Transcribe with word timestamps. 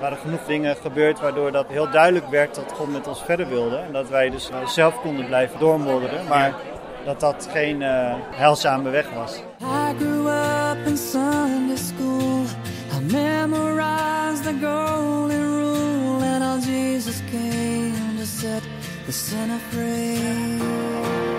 Er 0.00 0.06
waren 0.06 0.24
genoeg 0.24 0.44
dingen 0.46 0.76
gebeurd 0.76 1.20
waardoor 1.20 1.52
dat 1.52 1.66
heel 1.68 1.90
duidelijk 1.90 2.28
werd 2.28 2.54
dat 2.54 2.72
God 2.72 2.92
met 2.92 3.06
ons 3.06 3.22
verder 3.22 3.48
wilde. 3.48 3.76
En 3.76 3.92
dat 3.92 4.08
wij 4.08 4.30
dus 4.30 4.50
eh, 4.50 4.66
zelf 4.66 5.00
konden 5.00 5.26
blijven 5.26 5.58
doormodderen. 5.58 6.26
Maar 6.28 6.54
dat 7.04 7.20
dat 7.20 7.48
geen 7.52 7.80
uh, 7.80 8.14
heilzame 8.30 8.90
weg 8.90 9.10
was. 9.10 9.42
I 9.60 9.94
grew 9.98 10.26
up 10.26 10.86
in 10.86 10.96
Sunday 10.96 11.76
school. 11.76 12.44
I 12.92 13.12
memorized 13.12 14.42
the 14.42 14.56
golden 14.60 15.40
rule. 15.40 16.24
And 16.24 16.42
all 16.42 16.58
Jesus 16.58 17.20
came 17.30 18.16
to 18.18 18.24
set 18.24 18.62
the 19.04 19.12
sinner 19.12 19.58
free. 19.70 21.29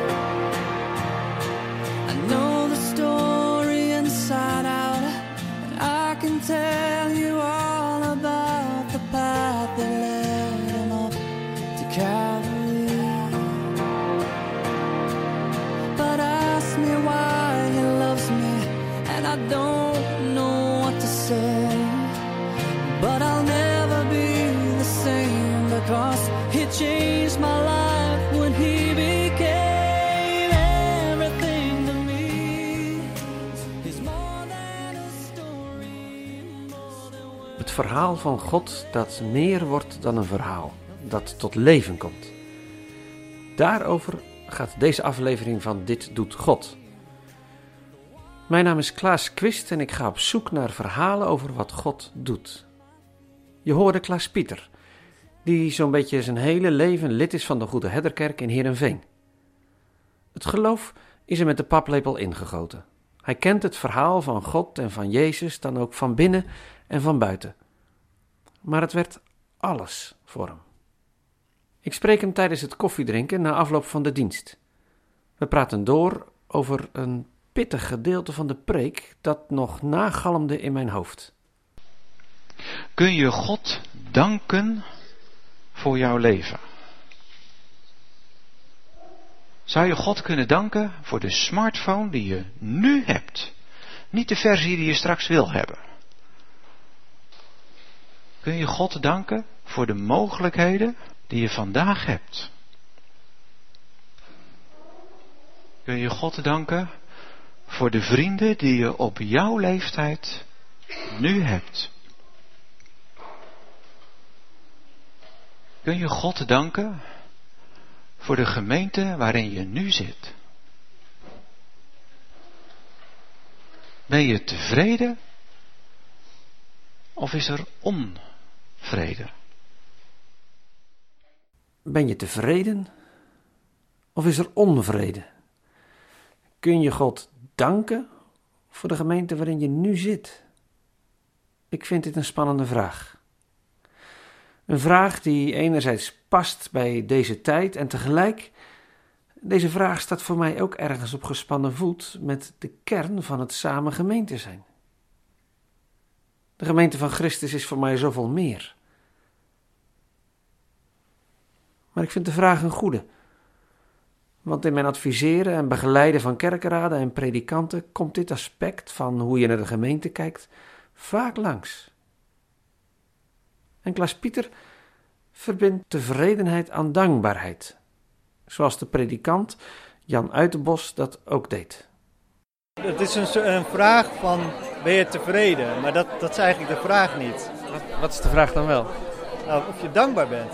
Verhaal 38.02 38.20
van 38.20 38.40
God 38.40 38.86
dat 38.92 39.22
meer 39.32 39.66
wordt 39.66 40.02
dan 40.02 40.18
een 40.18 40.26
verhaal, 40.26 40.74
dat 41.08 41.40
tot 41.40 41.56
leven 41.56 41.98
komt. 41.98 42.32
Daarover 43.56 44.20
gaat 44.48 44.80
deze 44.80 45.04
aflevering 45.04 45.62
van 45.62 45.86
Dit 45.86 46.16
Doet 46.16 46.34
God. 46.34 46.78
Mijn 48.48 48.64
naam 48.64 48.78
is 48.78 48.94
Klaas 48.94 49.34
Quist 49.34 49.72
en 49.72 49.80
ik 49.80 49.92
ga 49.92 50.08
op 50.08 50.20
zoek 50.20 50.52
naar 50.52 50.70
verhalen 50.70 51.28
over 51.28 51.54
wat 51.54 51.72
God 51.72 52.12
doet. 52.14 52.66
Je 53.62 53.74
hoorde 53.74 54.00
Klaas 54.00 54.30
Pieter, 54.30 54.70
die 55.44 55.72
zo'n 55.72 55.92
beetje 55.92 56.24
zijn 56.24 56.38
hele 56.38 56.72
leven 56.72 57.12
lid 57.12 57.34
is 57.34 57.46
van 57.46 57.60
de 57.60 57.68
Goede 57.68 57.88
Herderkerk 57.88 58.42
in 58.42 58.50
Heerenveen. 58.50 59.04
Het 60.34 60.46
geloof 60.46 60.94
is 61.26 61.40
er 61.40 61.46
met 61.46 61.58
de 61.58 61.64
paplepel 61.64 62.18
ingegoten. 62.18 62.86
Hij 63.22 63.36
kent 63.36 63.64
het 63.64 63.76
verhaal 63.76 64.22
van 64.22 64.44
God 64.44 64.80
en 64.80 64.92
van 64.92 65.10
Jezus 65.10 65.60
dan 65.60 65.78
ook 65.78 65.94
van 65.94 66.16
binnen 66.16 66.46
en 66.88 67.02
van 67.02 67.20
buiten. 67.20 67.56
Maar 68.62 68.82
het 68.82 68.94
werd 68.94 69.20
alles 69.58 70.16
voor 70.26 70.48
hem. 70.48 70.60
Ik 71.82 71.94
spreek 71.94 72.22
hem 72.22 72.34
tijdens 72.34 72.62
het 72.62 72.76
koffiedrinken 72.76 73.42
na 73.42 73.52
afloop 73.52 73.86
van 73.86 74.04
de 74.04 74.12
dienst. 74.12 74.58
We 75.38 75.48
praten 75.48 75.84
door 75.84 76.32
over 76.48 76.90
een 76.92 77.28
pittig 77.52 77.88
gedeelte 77.88 78.32
van 78.32 78.48
de 78.48 78.56
preek 78.56 79.16
dat 79.22 79.50
nog 79.50 79.82
nagalmde 79.82 80.62
in 80.62 80.74
mijn 80.74 80.90
hoofd. 80.90 81.34
Kun 82.94 83.14
je 83.14 83.32
God 83.32 83.82
danken 84.12 84.84
voor 85.72 85.98
jouw 85.98 86.18
leven? 86.18 86.60
Zou 89.64 89.88
je 89.88 89.96
God 89.96 90.22
kunnen 90.22 90.48
danken 90.48 90.94
voor 91.02 91.20
de 91.20 91.30
smartphone 91.30 92.10
die 92.10 92.26
je 92.26 92.46
nu 92.58 93.04
hebt? 93.06 93.54
Niet 94.10 94.28
de 94.28 94.36
versie 94.36 94.78
die 94.78 94.86
je 94.86 94.94
straks 94.94 95.28
wil 95.28 95.52
hebben. 95.52 95.91
Kun 98.42 98.54
je 98.54 98.66
God 98.66 99.02
danken 99.02 99.46
voor 99.64 99.86
de 99.86 99.94
mogelijkheden 99.94 100.98
die 101.28 101.42
je 101.42 101.50
vandaag 101.50 102.06
hebt? 102.06 102.52
Kun 105.84 105.98
je 105.98 106.10
God 106.10 106.44
danken 106.44 106.90
voor 107.66 107.92
de 107.92 108.02
vrienden 108.02 108.58
die 108.58 108.76
je 108.76 108.98
op 108.98 109.18
jouw 109.18 109.58
leeftijd 109.58 110.46
nu 111.20 111.42
hebt? 111.42 111.92
Kun 115.84 115.98
je 115.98 116.08
God 116.08 116.48
danken 116.48 117.02
voor 118.18 118.36
de 118.36 118.46
gemeente 118.46 119.16
waarin 119.18 119.52
je 119.52 119.64
nu 119.64 119.92
zit? 119.92 120.34
Ben 124.06 124.28
je 124.28 124.44
tevreden 124.44 125.20
of 127.14 127.34
is 127.34 127.48
er 127.48 127.66
onvrede? 127.80 128.30
Ben 131.82 132.08
je 132.08 132.16
tevreden 132.16 132.88
of 134.14 134.26
is 134.26 134.38
er 134.38 134.50
onvrede? 134.54 135.24
Kun 136.60 136.82
je 136.82 136.92
God 136.92 137.30
danken 137.56 138.08
voor 138.70 138.90
de 138.90 138.96
gemeente 138.96 139.36
waarin 139.36 139.60
je 139.60 139.68
nu 139.68 139.98
zit? 139.98 140.44
Ik 141.70 141.86
vind 141.86 142.04
dit 142.04 142.16
een 142.16 142.26
spannende 142.26 142.66
vraag. 142.66 143.20
Een 144.66 144.80
vraag 144.80 145.22
die 145.22 145.54
enerzijds 145.54 146.18
past 146.28 146.72
bij 146.72 147.06
deze 147.06 147.42
tijd 147.42 147.76
en 147.76 147.88
tegelijk, 147.88 148.52
deze 149.34 149.70
vraag 149.70 150.02
staat 150.02 150.22
voor 150.22 150.38
mij 150.38 150.62
ook 150.62 150.74
ergens 150.74 151.14
op 151.14 151.24
gespannen 151.24 151.74
voet 151.74 152.18
met 152.22 152.54
de 152.58 152.72
kern 152.84 153.24
van 153.24 153.40
het 153.40 153.54
samen 153.54 153.94
gemeente 153.94 154.38
zijn. 154.38 154.64
De 156.62 156.68
gemeente 156.68 156.98
van 156.98 157.10
Christus 157.10 157.54
is 157.54 157.66
voor 157.66 157.80
mij 157.80 157.98
zoveel 157.98 158.28
meer. 158.28 158.76
Maar 161.92 162.04
ik 162.04 162.12
vind 162.12 162.26
de 162.26 162.32
vraag 162.32 162.64
een 162.64 162.70
goede. 162.70 163.06
Want 164.42 164.66
in 164.66 164.74
mijn 164.74 164.86
adviseren 164.86 165.54
en 165.54 165.68
begeleiden 165.68 166.22
van 166.22 166.36
kerkenraden 166.36 167.00
en 167.00 167.14
predikanten 167.14 167.92
komt 167.92 168.16
dit 168.16 168.32
aspect 168.32 168.92
van 168.92 169.20
hoe 169.20 169.40
je 169.40 169.48
naar 169.48 169.58
de 169.58 169.66
gemeente 169.66 170.10
kijkt 170.10 170.50
vaak 170.94 171.38
langs. 171.38 171.92
En 173.82 173.94
Klaas 173.94 174.16
Pieter 174.16 174.50
verbindt 175.32 175.84
tevredenheid 175.88 176.70
aan 176.70 176.92
dankbaarheid, 176.92 177.78
zoals 178.46 178.78
de 178.78 178.86
predikant 178.86 179.58
Jan 180.06 180.32
Uitenbos 180.32 180.94
dat 180.94 181.20
ook 181.26 181.50
deed. 181.50 181.90
Het 182.82 183.02
is 183.02 183.16
een, 183.16 183.54
een, 183.54 183.66
vraag 183.72 184.06
van, 184.20 184.40
ben 184.84 184.94
je 184.94 185.08
tevreden? 185.08 185.82
Maar 185.82 185.94
dat, 185.94 186.06
dat 186.20 186.30
is 186.30 186.38
eigenlijk 186.38 186.74
de 186.74 186.82
vraag 186.82 187.18
niet. 187.18 187.50
Wat, 187.72 187.82
wat 188.00 188.12
is 188.12 188.22
de 188.22 188.30
vraag 188.30 188.54
dan 188.54 188.66
wel? 188.66 188.86
Nou, 189.48 189.64
of 189.70 189.82
je 189.82 189.92
dankbaar 189.92 190.28
bent. 190.28 190.54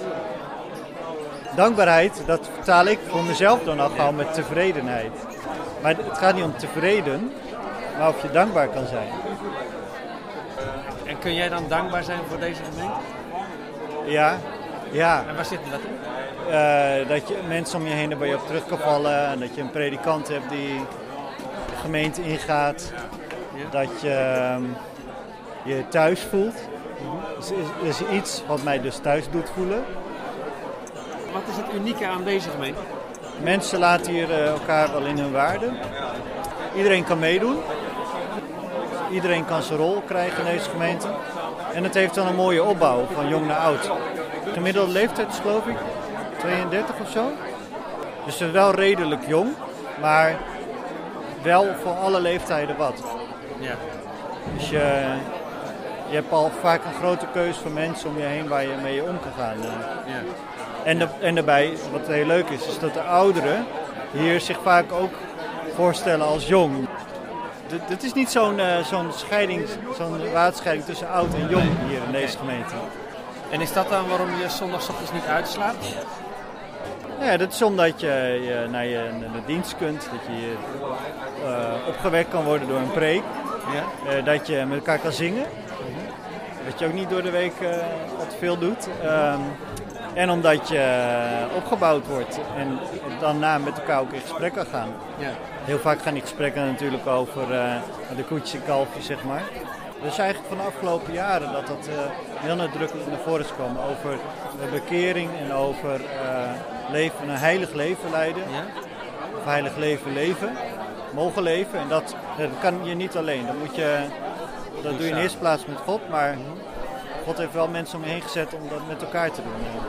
Dankbaarheid, 1.55 2.23
dat 2.25 2.49
vertaal 2.53 2.85
ik 2.85 2.99
voor 3.07 3.23
mezelf 3.23 3.63
dan 3.63 3.79
al 3.79 3.89
gauw 3.89 4.11
met 4.11 4.33
tevredenheid. 4.33 5.11
Maar 5.81 5.95
het 5.97 6.17
gaat 6.17 6.35
niet 6.35 6.43
om 6.43 6.57
tevreden, 6.57 7.31
maar 7.97 8.07
of 8.09 8.21
je 8.21 8.31
dankbaar 8.31 8.67
kan 8.67 8.85
zijn. 8.87 9.09
En 11.05 11.19
kun 11.19 11.33
jij 11.33 11.49
dan 11.49 11.63
dankbaar 11.67 12.03
zijn 12.03 12.19
voor 12.29 12.39
deze 12.39 12.61
gemeente? 12.71 12.99
Ja, 14.05 14.37
ja. 14.91 15.25
En 15.27 15.35
waar 15.35 15.45
zit 15.45 15.59
dat 15.71 15.79
in? 15.79 15.95
Uh, 16.47 17.09
dat 17.09 17.27
je 17.27 17.37
mensen 17.47 17.79
om 17.79 17.87
je 17.87 17.93
heen 17.93 18.17
waar 18.17 18.27
je 18.27 18.35
op 18.35 18.47
terug 18.47 18.65
kan 18.65 18.77
vallen. 18.77 19.27
En 19.27 19.39
dat 19.39 19.55
je 19.55 19.61
een 19.61 19.71
predikant 19.71 20.27
hebt 20.27 20.49
die 20.49 20.85
gemeente 21.87 22.23
ingaat. 22.23 22.91
Dat 23.69 24.01
je 24.01 24.51
um, 24.55 24.75
je 25.63 25.87
thuis 25.89 26.21
voelt. 26.29 26.55
Dus 27.37 27.51
is, 27.51 27.99
is 27.99 28.07
iets 28.11 28.43
wat 28.47 28.63
mij 28.63 28.81
dus 28.81 28.97
thuis 28.97 29.29
doet 29.31 29.49
voelen. 29.55 29.83
Wat 31.33 31.41
is 31.49 31.55
het 31.55 31.73
unieke 31.73 32.05
aan 32.05 32.23
deze 32.23 32.49
gemeente? 32.49 32.79
Mensen 33.43 33.79
laten 33.79 34.11
hier 34.11 34.29
uh, 34.29 34.47
elkaar 34.47 34.91
wel 34.91 35.05
in 35.05 35.17
hun 35.17 35.31
waarde. 35.31 35.69
Iedereen 36.75 37.03
kan 37.03 37.19
meedoen. 37.19 37.57
Iedereen 39.11 39.45
kan 39.45 39.63
zijn 39.63 39.79
rol 39.79 40.01
krijgen 40.01 40.45
in 40.45 40.53
deze 40.53 40.69
gemeente. 40.69 41.07
En 41.73 41.83
het 41.83 41.93
heeft 41.93 42.15
dan 42.15 42.27
een 42.27 42.35
mooie 42.35 42.63
opbouw 42.63 43.05
van 43.13 43.27
jong 43.27 43.47
naar 43.47 43.57
oud. 43.57 43.91
Gemiddelde 44.53 44.91
leeftijd 44.91 45.29
is 45.29 45.39
geloof 45.39 45.65
ik 45.65 45.77
32 46.39 46.95
of 47.01 47.09
zo. 47.09 47.31
Dus 48.25 48.39
wel 48.39 48.71
redelijk 48.71 49.27
jong, 49.27 49.53
maar 50.01 50.35
wel 51.47 51.65
voor 51.81 51.91
alle 51.91 52.19
leeftijden 52.19 52.77
wat. 52.77 53.03
Ja. 53.59 53.75
Dus 54.55 54.69
je, 54.69 55.05
je 56.09 56.15
hebt 56.15 56.31
al 56.31 56.51
vaak 56.61 56.85
een 56.85 56.99
grote 56.99 57.25
keuze 57.33 57.59
van 57.59 57.73
mensen 57.73 58.09
om 58.09 58.17
je 58.17 58.23
heen 58.23 58.47
waar 58.47 58.61
je 58.61 58.75
mee 58.81 59.03
om 59.03 59.19
kan 59.19 59.31
gaan. 59.37 59.57
Ja. 60.05 60.21
En, 60.83 60.99
de, 60.99 61.07
en 61.19 61.35
daarbij, 61.35 61.73
wat 61.91 62.07
heel 62.07 62.25
leuk 62.25 62.49
is, 62.49 62.67
is 62.67 62.79
dat 62.79 62.93
de 62.93 63.01
ouderen 63.01 63.65
hier 64.11 64.41
zich 64.41 64.59
vaak 64.61 64.91
ook 64.91 65.13
voorstellen 65.75 66.25
als 66.25 66.47
jong. 66.47 66.87
Het 67.81 68.03
is 68.03 68.13
niet 68.13 68.29
zo'n 68.29 68.59
uh, 68.59 68.77
zo'n 68.77 69.11
scheiding, 69.11 69.67
zo'n 69.97 70.31
waterscheiding 70.33 70.85
tussen 70.85 71.09
oud 71.09 71.33
en 71.33 71.47
jong 71.49 71.69
hier 71.87 72.01
in 72.05 72.11
deze 72.11 72.37
gemeente. 72.37 72.73
En 73.49 73.61
is 73.61 73.73
dat 73.73 73.89
dan 73.89 74.07
waarom 74.07 74.29
je 74.29 74.49
zondagochtends 74.49 75.11
niet 75.11 75.25
uitslaat? 75.25 75.75
Ja, 77.19 77.37
dat 77.37 77.53
is 77.53 77.61
omdat 77.61 77.99
je, 77.99 78.41
je 78.43 78.67
naar, 78.69 78.85
je 78.85 79.09
naar 79.19 79.31
de 79.31 79.45
dienst 79.45 79.77
kunt, 79.77 80.07
dat 80.11 80.35
je 80.37 80.53
uh, 81.43 81.87
opgewekt 81.87 82.29
kan 82.29 82.43
worden 82.43 82.67
door 82.67 82.77
een 82.77 82.91
preek, 82.91 83.23
ja. 83.73 84.17
uh, 84.17 84.25
dat 84.25 84.47
je 84.47 84.65
met 84.67 84.77
elkaar 84.77 84.99
kan 84.99 85.11
zingen. 85.11 85.45
Dat 86.69 86.79
je 86.79 86.85
ook 86.85 86.93
niet 86.93 87.09
door 87.09 87.21
de 87.21 87.29
week 87.29 87.53
uh, 87.61 87.69
wat 88.17 88.29
te 88.29 88.35
veel 88.39 88.57
doet. 88.57 88.87
Ehm, 89.03 89.39
en 90.13 90.29
omdat 90.29 90.67
je 90.67 91.05
opgebouwd 91.55 92.07
wordt 92.07 92.39
en 92.57 92.79
dan 93.19 93.39
na 93.39 93.57
met 93.57 93.77
elkaar 93.77 93.99
ook 93.99 94.11
in 94.11 94.21
gesprek 94.21 94.53
kan 94.53 94.65
gaan. 94.65 94.89
Ja. 95.17 95.29
Heel 95.63 95.79
vaak 95.79 96.01
gaan 96.01 96.13
die 96.13 96.21
gesprekken 96.21 96.65
natuurlijk 96.65 97.07
over 97.07 97.47
de 98.15 98.23
koetjes 98.23 98.53
en 98.53 98.65
kalfjes, 98.65 99.05
zeg 99.05 99.23
maar. 99.23 99.43
Dus 100.01 100.17
eigenlijk 100.17 100.49
van 100.49 100.57
de 100.57 100.63
afgelopen 100.63 101.13
jaren 101.13 101.51
dat 101.51 101.67
dat 101.67 101.89
heel 102.35 102.55
nadrukkelijk 102.55 103.09
naar 103.09 103.19
voren 103.19 103.41
is 103.41 103.47
gekomen 103.47 103.81
over 103.81 104.17
bekering 104.71 105.29
en 105.39 105.53
over 105.53 106.01
leven, 106.91 107.29
een 107.29 107.35
heilig 107.35 107.73
leven 107.73 108.09
leiden. 108.09 108.43
Ja? 108.51 108.65
Of 109.37 109.43
heilig 109.43 109.75
leven 109.75 110.13
leven, 110.13 110.51
mogen 111.13 111.43
leven. 111.43 111.79
En 111.79 111.87
dat, 111.87 112.15
dat 112.37 112.49
kan 112.61 112.85
je 112.85 112.95
niet 112.95 113.17
alleen. 113.17 113.45
Dat, 113.45 113.57
moet 113.57 113.75
je, 113.75 114.05
dat 114.81 114.91
doe 114.91 115.01
je 115.01 115.09
in 115.09 115.15
de 115.15 115.21
eerste 115.21 115.37
plaats 115.37 115.65
met 115.65 115.77
God, 115.77 116.09
maar 116.09 116.37
God 117.25 117.37
heeft 117.37 117.53
wel 117.53 117.67
mensen 117.67 117.97
om 117.97 118.03
je 118.03 118.11
heen 118.11 118.21
gezet 118.21 118.53
om 118.53 118.69
dat 118.69 118.87
met 118.87 119.01
elkaar 119.01 119.31
te 119.31 119.41
doen. 119.41 119.81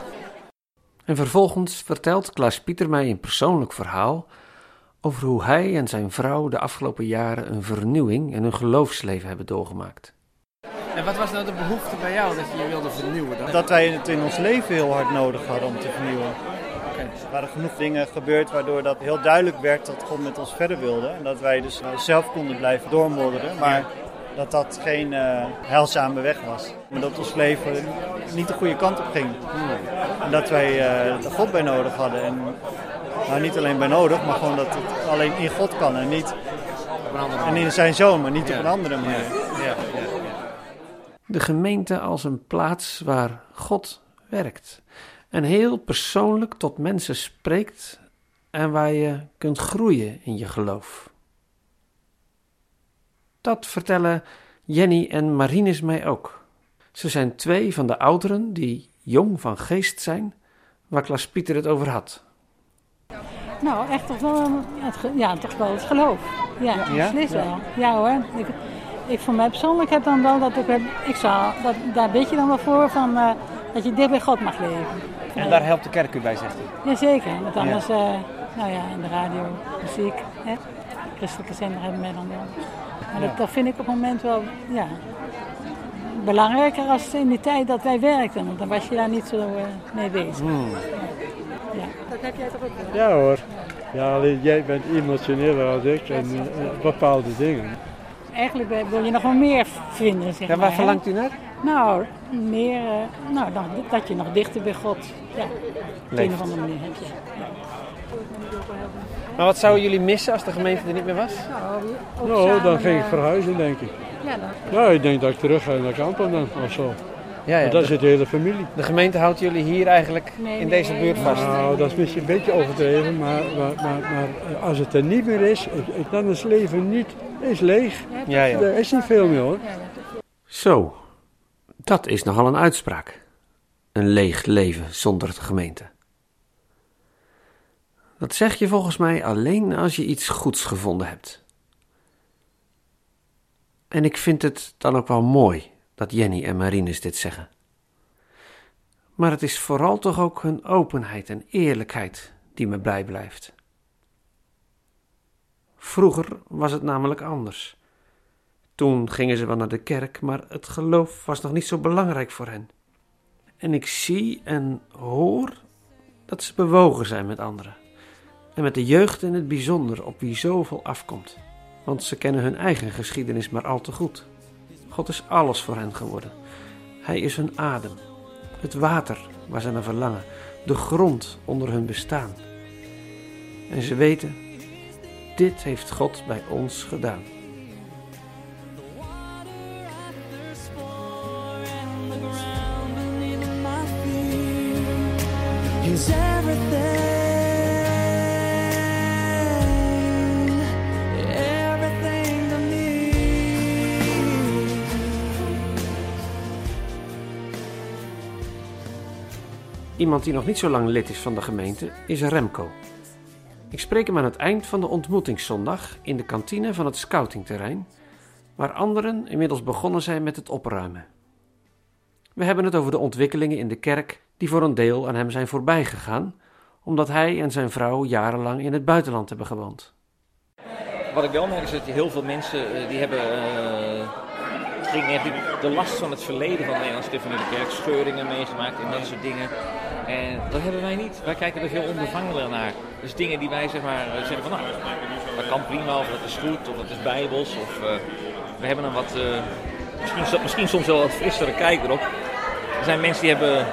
En 1.05 1.17
vervolgens 1.17 1.83
vertelt 1.83 2.33
Klaas 2.33 2.61
Pieter 2.61 2.89
mij 2.89 3.11
een 3.11 3.21
persoonlijk 3.21 3.73
verhaal 3.73 4.27
over 5.01 5.27
hoe 5.27 5.45
hij 5.45 5.77
en 5.77 5.89
zijn 5.89 6.11
vrouw 6.11 6.49
de 6.49 6.59
afgelopen 6.59 7.07
jaren 7.07 7.53
een 7.53 7.63
vernieuwing 7.63 8.35
in 8.35 8.43
hun 8.43 8.55
geloofsleven 8.55 9.29
hebben 9.29 9.47
doorgemaakt. 9.47 10.13
En 10.95 11.05
wat 11.05 11.17
was 11.17 11.33
nou 11.33 11.45
de 11.45 11.53
behoefte 11.53 11.97
bij 12.01 12.13
jou 12.13 12.37
dat 12.37 12.45
je 12.53 12.63
je 12.63 12.69
wilde 12.69 12.91
vernieuwen? 12.91 13.39
Dan? 13.39 13.51
Dat 13.51 13.69
wij 13.69 13.89
het 13.89 14.09
in 14.09 14.23
ons 14.23 14.37
leven 14.37 14.75
heel 14.75 14.93
hard 14.93 15.11
nodig 15.11 15.47
hadden 15.47 15.69
om 15.69 15.79
te 15.79 15.89
vernieuwen. 15.89 16.33
Er 16.99 17.31
waren 17.33 17.49
genoeg 17.49 17.77
dingen 17.77 18.07
gebeurd 18.07 18.51
waardoor 18.51 18.83
dat 18.83 18.97
heel 18.99 19.21
duidelijk 19.21 19.61
werd 19.61 19.87
dat 19.87 20.05
God 20.07 20.23
met 20.23 20.39
ons 20.39 20.55
verder 20.55 20.79
wilde. 20.79 21.09
En 21.09 21.25
dat 21.25 21.41
wij 21.41 21.61
dus 21.61 21.81
zelf 21.97 22.33
konden 22.33 22.57
blijven 22.57 22.91
doormodderen. 22.91 23.59
Maar 23.59 23.85
dat 24.37 24.51
dat 24.51 24.81
geen 24.83 25.13
uh, 25.13 25.45
heilzame 25.61 26.21
weg 26.21 26.41
was. 26.41 26.75
Maar 26.89 27.01
dat 27.01 27.19
ons 27.19 27.35
leven 27.35 27.73
niet 28.35 28.49
de 28.49 28.55
goede 28.55 28.77
kant 28.77 28.99
op 28.99 29.07
ging. 29.13 29.27
En 30.23 30.31
dat 30.31 30.49
wij 30.49 30.73
uh, 30.75 31.25
er 31.25 31.31
God 31.31 31.53
bij 31.53 31.63
nodig 31.63 31.95
hadden. 31.95 32.23
En 32.23 32.41
nou, 33.29 33.41
niet 33.41 33.57
alleen 33.57 33.79
bij 33.79 33.89
nodig, 33.89 34.25
maar 34.27 34.35
gewoon 34.35 34.57
dat 34.57 34.67
het 34.71 35.09
alleen 35.09 35.37
in 35.37 35.49
God 35.49 35.77
kan. 35.77 35.97
En 35.97 36.09
niet 36.09 36.35
en 37.47 37.57
in 37.57 37.73
zijn 37.73 37.95
zoon, 37.95 38.21
maar 38.21 38.31
niet 38.31 38.51
op 38.51 38.59
een 38.59 38.67
andere 38.67 38.97
manier. 38.97 39.25
Ja. 39.53 39.65
Ja. 39.65 39.75
De 41.27 41.41
gemeente 41.41 41.99
als 41.99 42.25
een 42.25 42.47
plaats 42.47 43.03
waar 43.05 43.41
God 43.53 44.03
werkt 44.29 44.83
en 45.29 45.45
heel 45.45 45.77
persoonlijk 45.77 46.55
tot 46.55 46.79
mensen 46.79 47.17
spreekt 47.17 48.01
en 48.51 48.71
waar 48.71 48.93
je 48.93 49.21
kunt 49.39 49.59
groeien 49.59 50.21
in 50.25 50.39
je 50.39 50.47
geloof. 50.47 51.11
Dat 53.41 53.67
vertellen 53.67 54.23
Jenny 54.65 55.09
en 55.11 55.37
Marinus 55.37 55.81
mij 55.81 56.07
ook. 56.07 56.45
Ze 56.93 57.09
zijn 57.09 57.37
twee 57.37 57.75
van 57.75 57.87
de 57.87 57.99
ouderen 57.99 58.53
die 58.53 58.91
jong 59.03 59.41
van 59.41 59.59
geest 59.59 60.01
zijn, 60.01 60.35
waar 60.89 61.03
Klaas 61.03 61.29
Pieter 61.29 61.55
het 61.55 61.67
over 61.67 61.89
had. 61.89 62.25
Nou, 63.63 63.91
echt 63.91 64.07
toch 64.07 64.19
wel 64.19 64.61
het, 64.75 64.97
ja, 65.17 65.37
toch 65.37 65.57
wel 65.57 65.73
het 65.73 65.83
geloof. 65.83 66.19
Ja, 66.61 66.75
ja? 66.93 67.11
beslist 67.11 67.33
wel. 67.33 67.59
Ja 67.77 67.97
hoor. 67.97 68.25
Ik, 68.41 68.47
ik 69.07 69.21
voor 69.21 69.35
mij 69.35 69.49
persoonlijk 69.49 69.91
heb 69.91 70.05
dan 70.05 70.23
wel 70.23 70.39
dat 70.39 70.57
ik, 70.57 70.67
ik 71.07 71.17
zou, 71.17 71.63
dat, 71.63 71.75
daar 71.95 72.11
weet 72.11 72.31
je 72.31 72.37
dan 72.37 72.49
wel 72.49 72.59
voor 72.59 72.91
van, 72.91 73.11
uh, 73.11 73.31
dat 73.75 73.85
je 73.85 73.95
dicht 73.95 74.11
bij 74.11 74.21
God 74.21 74.41
mag 74.41 74.59
leven. 74.59 74.87
En 75.39 75.51
daar 75.51 75.65
helpt 75.65 75.85
de 75.85 75.91
kerk 75.91 76.15
u 76.15 76.21
bij, 76.21 76.37
zegt 76.37 76.55
u? 76.55 76.89
Jazeker, 76.89 77.43
want 77.43 77.57
anders, 77.57 77.87
ja. 77.87 77.95
Uh, 77.95 78.19
nou 78.57 78.71
ja, 78.71 78.81
in 78.95 79.01
de 79.01 79.09
radio, 79.09 79.47
muziek, 79.83 80.15
hè, 80.45 80.55
christelijke 81.17 81.55
zender 81.55 81.83
hebben 81.83 82.01
mij 82.01 82.13
dan 82.13 82.29
wel. 82.29 82.45
Maar 83.13 83.21
dat, 83.21 83.37
dat, 83.37 83.51
vind 83.51 83.67
ik 83.67 83.73
op 83.73 83.87
het 83.87 83.95
moment 83.95 84.23
wel, 84.23 84.43
ja, 84.69 84.87
belangrijker 86.25 86.85
als 86.85 87.15
in 87.15 87.29
die 87.29 87.41
tijd 87.41 87.67
dat 87.67 87.83
wij 87.83 88.01
werkten. 88.01 88.47
Want 88.47 88.59
dan 88.59 88.69
was 88.69 88.89
je 88.89 88.95
daar 88.95 89.09
niet 89.09 89.27
zo 89.27 89.37
uh, 89.37 89.45
mee 89.95 90.11
bezig. 90.11 90.39
Hmm. 90.39 90.71
Ja. 91.73 91.85
Dat 92.11 92.19
heb 92.21 92.37
jij 92.37 92.49
toch 92.49 92.63
ook 92.63 92.93
wel? 92.93 93.03
Ja 93.03 93.13
hoor. 93.13 93.39
Ja, 93.93 94.15
alleen 94.15 94.41
jij 94.43 94.65
bent 94.65 94.85
emotioneler 94.95 95.67
als 95.67 95.85
ik 95.85 96.09
en 96.09 96.27
uh, 96.35 96.41
bepaalde 96.83 97.37
dingen. 97.37 97.71
Eigenlijk 98.35 98.91
wil 98.91 99.05
je 99.05 99.11
nog 99.11 99.23
wel 99.23 99.33
meer 99.33 99.67
vinden, 99.91 100.35
zeg 100.35 100.49
ja, 100.49 100.57
waar 100.57 100.73
verlangt 100.73 101.07
u 101.07 101.13
naar? 101.13 101.31
Nou, 101.63 102.05
meer, 102.31 102.81
uh, 102.81 103.35
nou, 103.35 103.53
dat 103.91 104.09
je 104.09 104.15
nog 104.15 104.33
dichter 104.33 104.63
bij 104.63 104.75
God, 104.75 104.97
ja, 105.37 105.45
op 106.13 106.19
een 106.19 106.33
of 106.33 106.41
andere 106.41 106.61
manier 106.61 106.81
heb 106.81 106.95
je. 106.99 107.05
Ja. 107.05 107.47
Maar 109.37 109.47
wat 109.47 109.59
zouden 109.59 109.83
jullie 109.83 110.01
missen 110.01 110.33
als 110.33 110.45
de 110.45 110.53
gemeente 110.53 110.83
er 110.87 110.95
niet 110.95 111.05
meer 111.05 111.15
was? 111.15 111.33
Nou, 112.21 112.47
nou 112.47 112.63
dan 112.63 112.79
ging 112.79 112.99
ik 112.99 113.05
verhuizen, 113.05 113.57
denk 113.57 113.81
ik. 113.81 113.91
Ja, 114.25 114.37
dan. 114.71 114.83
ja, 114.83 114.89
ik 114.89 115.03
denk 115.03 115.21
dat 115.21 115.31
ik 115.31 115.39
terug 115.39 115.63
ga 115.63 115.73
naar 115.73 115.93
Kampen 115.93 116.31
dan, 116.31 116.49
of 116.65 116.73
zo. 116.73 116.93
Ja, 117.45 117.59
ja, 117.59 117.71
dat 117.71 117.87
zit 117.87 118.01
de 118.01 118.07
hele 118.07 118.27
familie. 118.27 118.67
De 118.77 118.83
gemeente 118.83 119.19
houdt 119.19 119.39
jullie 119.39 119.63
hier 119.63 119.87
eigenlijk 119.87 120.33
in 120.59 120.69
deze 120.69 120.95
buurt 120.95 121.19
vast? 121.19 121.43
Nou, 121.43 121.77
dat 121.77 121.91
is 121.91 121.97
misschien 121.97 122.21
een 122.21 122.27
beetje 122.27 122.53
overdreven, 122.53 123.19
maar, 123.19 123.43
maar, 123.59 123.73
maar, 123.77 124.01
maar 124.01 124.57
als 124.61 124.79
het 124.79 124.95
er 124.95 125.03
niet 125.03 125.27
meer 125.27 125.41
is, 125.41 125.69
dan 126.11 126.31
is 126.31 126.43
het 126.43 126.51
leven 126.51 126.91
niet, 126.91 127.07
is 127.41 127.61
leeg. 127.61 128.05
Ja, 128.27 128.45
ja. 128.45 128.59
Er 128.59 128.79
is 128.79 128.93
niet 128.93 129.05
veel 129.05 129.27
meer 129.27 129.41
hoor. 129.41 129.59
Zo, 130.45 130.95
dat 131.89 132.07
is 132.07 132.23
nogal 132.23 132.47
een 132.47 132.57
uitspraak. 132.57 133.27
Een 133.93 134.09
leeg 134.09 134.45
leven 134.45 134.95
zonder 134.95 135.29
de 135.29 135.41
gemeente. 135.41 135.91
Dat 138.19 138.35
zeg 138.35 138.55
je 138.55 138.69
volgens 138.69 138.97
mij 138.97 139.25
alleen 139.25 139.73
als 139.77 139.97
je 139.97 140.05
iets 140.05 140.29
goeds 140.29 140.65
gevonden 140.65 141.09
hebt. 141.09 141.45
En 143.89 144.05
ik 144.05 144.17
vind 144.17 144.43
het 144.43 144.75
dan 144.79 144.97
ook 144.97 145.09
wel 145.09 145.23
mooi 145.23 145.71
dat 145.95 146.13
Jenny 146.13 146.45
en 146.45 146.57
Marinus 146.57 147.01
dit 147.01 147.17
zeggen. 147.17 147.49
Maar 149.15 149.31
het 149.31 149.43
is 149.43 149.59
vooral 149.59 149.99
toch 149.99 150.21
ook 150.21 150.43
hun 150.43 150.65
openheid 150.65 151.31
en 151.31 151.45
eerlijkheid 151.51 152.33
die 152.55 152.67
me 152.67 152.79
bijblijft. 152.79 153.53
Vroeger 155.77 156.39
was 156.47 156.73
het 156.73 156.83
namelijk 156.83 157.21
anders. 157.21 157.78
Toen 158.79 159.11
gingen 159.11 159.37
ze 159.37 159.47
wel 159.47 159.57
naar 159.57 159.69
de 159.69 159.79
kerk, 159.79 160.21
maar 160.21 160.45
het 160.49 160.69
geloof 160.69 161.27
was 161.27 161.41
nog 161.41 161.53
niet 161.53 161.67
zo 161.67 161.79
belangrijk 161.79 162.31
voor 162.31 162.47
hen. 162.47 162.69
En 163.57 163.75
ik 163.75 163.87
zie 163.87 164.41
en 164.45 164.81
hoor 164.91 165.53
dat 166.25 166.43
ze 166.43 166.53
bewogen 166.55 167.07
zijn 167.07 167.27
met 167.27 167.39
anderen. 167.39 167.77
En 168.55 168.63
met 168.63 168.75
de 168.75 168.85
jeugd 168.85 169.23
in 169.23 169.35
het 169.35 169.49
bijzonder, 169.49 170.05
op 170.05 170.21
wie 170.21 170.37
zoveel 170.37 170.85
afkomt. 170.85 171.39
Want 171.85 172.03
ze 172.03 172.17
kennen 172.17 172.43
hun 172.43 172.57
eigen 172.57 172.91
geschiedenis 172.91 173.51
maar 173.51 173.67
al 173.67 173.81
te 173.81 173.93
goed. 173.93 174.27
God 174.89 175.09
is 175.09 175.23
alles 175.29 175.63
voor 175.63 175.77
hen 175.77 175.95
geworden. 175.95 176.33
Hij 177.03 177.21
is 177.21 177.37
hun 177.37 177.59
adem, 177.59 177.93
het 178.61 178.75
water 178.75 179.19
waar 179.49 179.61
ze 179.61 179.71
naar 179.71 179.83
verlangen, 179.83 180.25
de 180.67 180.75
grond 180.75 181.39
onder 181.45 181.73
hun 181.73 181.87
bestaan. 181.87 182.31
En 183.71 183.83
ze 183.83 183.95
weten, 183.95 184.37
dit 185.37 185.63
heeft 185.63 185.91
God 185.91 186.23
bij 186.27 186.43
ons 186.51 186.83
gedaan. 186.83 187.23
Iemand 209.99 210.25
die 210.25 210.33
nog 210.33 210.47
niet 210.47 210.59
zo 210.59 210.69
lang 210.69 210.89
lid 210.89 211.09
is 211.09 211.19
van 211.19 211.35
de 211.35 211.43
gemeente 211.43 211.91
is 212.07 212.23
Remco. 212.23 212.71
Ik 213.71 213.81
spreek 213.81 214.07
hem 214.07 214.19
aan 214.19 214.25
het 214.25 214.37
eind 214.37 214.67
van 214.67 214.81
de 214.81 214.87
ontmoetingszondag 214.87 215.99
in 216.03 216.17
de 216.17 216.25
kantine 216.25 216.75
van 216.75 216.87
het 216.87 216.97
scoutingterrein, 216.97 217.87
waar 218.55 218.73
anderen 218.73 219.29
inmiddels 219.29 219.63
begonnen 219.63 220.03
zijn 220.03 220.23
met 220.23 220.37
het 220.37 220.49
opruimen. 220.49 221.07
We 222.35 222.45
hebben 222.45 222.65
het 222.65 222.75
over 222.75 222.91
de 222.91 222.99
ontwikkelingen 222.99 223.59
in 223.59 223.69
de 223.69 223.77
kerk 223.77 224.23
die 224.39 224.49
voor 224.49 224.63
een 224.63 224.75
deel 224.75 225.09
aan 225.09 225.15
hem 225.15 225.31
zijn 225.31 225.49
voorbijgegaan, 225.49 226.35
omdat 226.85 227.09
hij 227.09 227.43
en 227.43 227.51
zijn 227.51 227.71
vrouw 227.71 228.05
jarenlang 228.05 228.61
in 228.61 228.73
het 228.73 228.85
buitenland 228.85 229.29
hebben 229.29 229.47
gewoond. 229.47 229.93
Wat 231.15 231.25
ik 231.25 231.31
wel 231.31 231.47
merk 231.47 231.63
is 231.63 231.71
dat 231.71 231.83
heel 231.83 232.11
veel 232.11 232.23
mensen 232.23 232.75
eh, 232.75 232.89
die 232.89 232.99
hebben 232.99 233.19
uh, 233.19 233.25
de 235.61 235.71
last 235.71 235.99
van 235.99 236.11
het 236.11 236.23
verleden 236.23 236.65
van 236.65 236.75
de 236.75 236.81
Nederlandse 236.81 237.11
de 237.11 237.19
Kerk, 237.51 237.71
scheuringen 237.71 238.27
meegemaakt 238.27 238.81
en 238.85 238.91
dat 238.91 239.07
soort 239.07 239.23
dingen. 239.23 239.49
En 240.07 240.41
dat 240.51 240.63
hebben 240.63 240.81
wij 240.81 240.97
niet. 240.97 241.21
Wij 241.25 241.35
kijken 241.35 241.63
er 241.63 241.69
veel 241.69 241.83
onbevangenlijker 241.83 242.51
naar. 242.51 242.73
Dus 243.01 243.15
dingen 243.15 243.39
die 243.39 243.49
wij 243.49 243.69
zeg 243.69 243.83
maar 243.83 244.07
eh, 244.07 244.25
zeggen 244.25 244.43
van 244.43 244.51
nou, 244.51 244.63
dat 245.37 245.49
kan 245.49 245.67
prima 245.67 245.99
of 245.99 246.11
dat 246.11 246.25
is 246.25 246.37
goed 246.37 246.69
of 246.69 246.77
dat 246.77 246.91
is 246.91 247.03
bijbels. 247.03 247.57
Of 247.57 247.81
we 248.61 248.67
hebben 248.67 248.85
een 248.85 248.93
wat, 248.93 249.15
misschien, 250.01 250.43
misschien 250.43 250.69
soms 250.69 250.87
wel 250.87 250.99
wat 250.99 251.11
frissere 251.11 251.55
kijk 251.55 251.85
erop. 251.85 252.01
Er 252.79 252.85
zijn 252.85 253.01
mensen 253.01 253.23
die 253.23 253.35
hebben 253.35 253.67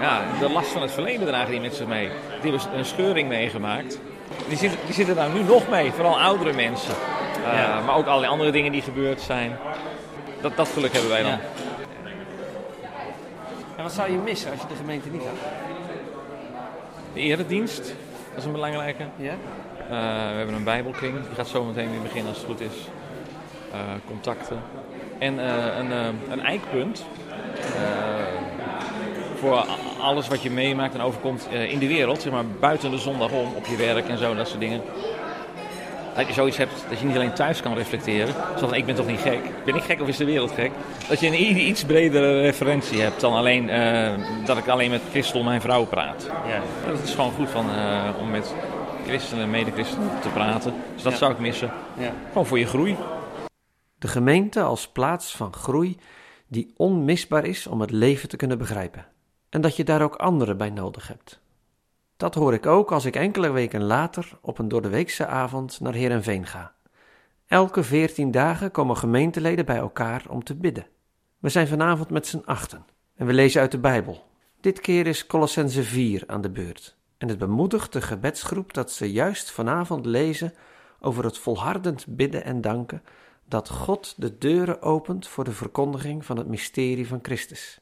ja, 0.00 0.22
de 0.40 0.50
last 0.50 0.70
van 0.70 0.82
het 0.82 0.90
verleden 0.90 1.26
dragen 1.26 1.60
die 1.60 1.70
zich 1.72 1.86
mee. 1.86 2.10
Die 2.42 2.50
hebben 2.52 2.78
een 2.78 2.84
scheuring 2.84 3.28
meegemaakt. 3.28 3.98
Die 4.48 4.56
zitten, 4.56 4.78
die 4.84 4.94
zitten 4.94 5.14
daar 5.14 5.28
nu 5.30 5.42
nog 5.42 5.68
mee, 5.68 5.92
vooral 5.92 6.20
oudere 6.20 6.52
mensen. 6.52 6.94
Uh, 7.40 7.86
Maar 7.86 7.96
ook 7.96 8.06
allerlei 8.06 8.32
andere 8.32 8.50
dingen 8.50 8.72
die 8.72 8.82
gebeurd 8.82 9.20
zijn. 9.20 9.56
Dat, 10.40 10.56
dat 10.56 10.68
geluk 10.68 10.92
hebben 10.92 11.10
wij 11.10 11.22
dan. 11.22 11.38
En 13.76 13.82
wat 13.82 13.92
zou 13.92 14.12
je 14.12 14.18
missen 14.18 14.50
als 14.50 14.60
je 14.60 14.66
de 14.66 14.74
gemeente 14.74 15.08
niet 15.08 15.22
had? 15.22 15.50
De 17.12 17.20
eredienst, 17.20 17.84
dat 18.28 18.38
is 18.38 18.44
een 18.44 18.52
belangrijke. 18.52 19.04
Ja? 19.16 19.32
Uh, 19.32 19.88
we 20.30 20.36
hebben 20.36 20.54
een 20.54 20.64
bijbelkring, 20.64 21.14
die 21.14 21.34
gaat 21.34 21.48
zo 21.48 21.64
meteen 21.64 21.90
weer 21.90 22.02
beginnen 22.02 22.28
als 22.28 22.36
het 22.36 22.46
goed 22.46 22.60
is. 22.60 22.88
Uh, 23.72 23.78
contacten. 24.06 24.62
En 25.18 25.38
een, 25.78 25.90
een 26.30 26.40
eikpunt 26.40 27.04
voor 29.38 29.66
alles 30.00 30.28
wat 30.28 30.42
je 30.42 30.50
meemaakt 30.50 30.94
en 30.94 31.00
overkomt 31.00 31.48
in 31.68 31.78
de 31.78 31.86
wereld, 31.86 32.22
zeg 32.22 32.32
maar 32.32 32.46
buiten 32.46 32.90
de 32.90 32.98
zondag 32.98 33.30
om, 33.30 33.54
op 33.54 33.66
je 33.66 33.76
werk 33.76 34.08
en 34.08 34.18
zo, 34.18 34.34
dat 34.34 34.48
soort 34.48 34.60
dingen. 34.60 34.82
Dat 36.14 36.26
je 36.26 36.32
zoiets 36.32 36.56
hebt 36.56 36.84
dat 36.88 36.98
je 36.98 37.06
niet 37.06 37.16
alleen 37.16 37.32
thuis 37.32 37.60
kan 37.60 37.74
reflecteren. 37.74 38.34
Zo 38.58 38.66
van, 38.66 38.74
ik 38.74 38.86
ben 38.86 38.94
toch 38.94 39.06
niet 39.06 39.20
gek? 39.20 39.40
Ben 39.64 39.74
ik 39.74 39.82
gek 39.82 40.00
of 40.00 40.08
is 40.08 40.16
de 40.16 40.24
wereld 40.24 40.50
gek? 40.50 40.70
Dat 41.08 41.20
je 41.20 41.26
een 41.26 41.68
iets 41.68 41.84
bredere 41.84 42.40
referentie 42.40 43.00
hebt 43.00 43.20
dan 43.20 43.32
alleen 43.32 43.70
dat 44.44 44.58
ik 44.58 44.68
alleen 44.68 44.90
met 44.90 45.02
Christel, 45.10 45.42
mijn 45.42 45.60
vrouw, 45.60 45.84
praat. 45.84 46.30
Ja. 46.46 46.90
Dat 46.90 47.02
is 47.02 47.14
gewoon 47.14 47.32
goed 47.32 47.50
van, 47.50 47.66
om 48.20 48.30
met 48.30 48.54
christenen 49.06 49.44
en 49.44 49.50
medechristenen 49.50 50.10
te 50.20 50.28
praten. 50.28 50.74
Dus 50.94 51.02
dat 51.02 51.14
zou 51.14 51.32
ik 51.32 51.38
missen. 51.38 51.70
Ja. 51.98 52.12
Gewoon 52.28 52.46
voor 52.46 52.58
je 52.58 52.66
groei. 52.66 52.96
De 53.98 54.08
gemeente 54.08 54.62
als 54.62 54.88
plaats 54.88 55.36
van 55.36 55.52
groei 55.52 55.96
die 56.46 56.74
onmisbaar 56.76 57.44
is 57.44 57.66
om 57.66 57.80
het 57.80 57.90
leven 57.90 58.28
te 58.28 58.36
kunnen 58.36 58.58
begrijpen. 58.58 59.06
En 59.48 59.60
dat 59.60 59.76
je 59.76 59.84
daar 59.84 60.02
ook 60.02 60.16
anderen 60.16 60.56
bij 60.56 60.70
nodig 60.70 61.08
hebt. 61.08 61.40
Dat 62.16 62.34
hoor 62.34 62.54
ik 62.54 62.66
ook 62.66 62.92
als 62.92 63.04
ik 63.04 63.16
enkele 63.16 63.50
weken 63.50 63.82
later 63.82 64.38
op 64.40 64.58
een 64.58 64.68
doordeweekse 64.68 65.26
avond 65.26 65.80
naar 65.80 65.94
Heerenveen 65.94 66.46
ga. 66.46 66.74
Elke 67.46 67.82
veertien 67.82 68.30
dagen 68.30 68.70
komen 68.70 68.96
gemeenteleden 68.96 69.64
bij 69.64 69.76
elkaar 69.76 70.24
om 70.28 70.44
te 70.44 70.54
bidden. 70.54 70.86
We 71.38 71.48
zijn 71.48 71.68
vanavond 71.68 72.10
met 72.10 72.26
z'n 72.26 72.42
achten 72.44 72.84
en 73.14 73.26
we 73.26 73.32
lezen 73.32 73.60
uit 73.60 73.70
de 73.70 73.78
Bijbel. 73.78 74.24
Dit 74.60 74.80
keer 74.80 75.06
is 75.06 75.26
Colossense 75.26 75.82
4 75.82 76.22
aan 76.26 76.40
de 76.40 76.50
beurt. 76.50 76.96
En 77.18 77.28
het 77.28 77.38
bemoedigt 77.38 77.92
de 77.92 78.00
gebedsgroep 78.00 78.74
dat 78.74 78.90
ze 78.92 79.12
juist 79.12 79.50
vanavond 79.50 80.06
lezen 80.06 80.54
over 81.00 81.24
het 81.24 81.38
volhardend 81.38 82.06
bidden 82.08 82.44
en 82.44 82.60
danken 82.60 83.02
dat 83.44 83.68
God 83.68 84.14
de 84.16 84.38
deuren 84.38 84.82
opent 84.82 85.28
voor 85.28 85.44
de 85.44 85.52
verkondiging 85.52 86.24
van 86.24 86.36
het 86.36 86.46
mysterie 86.46 87.08
van 87.08 87.18
Christus. 87.22 87.80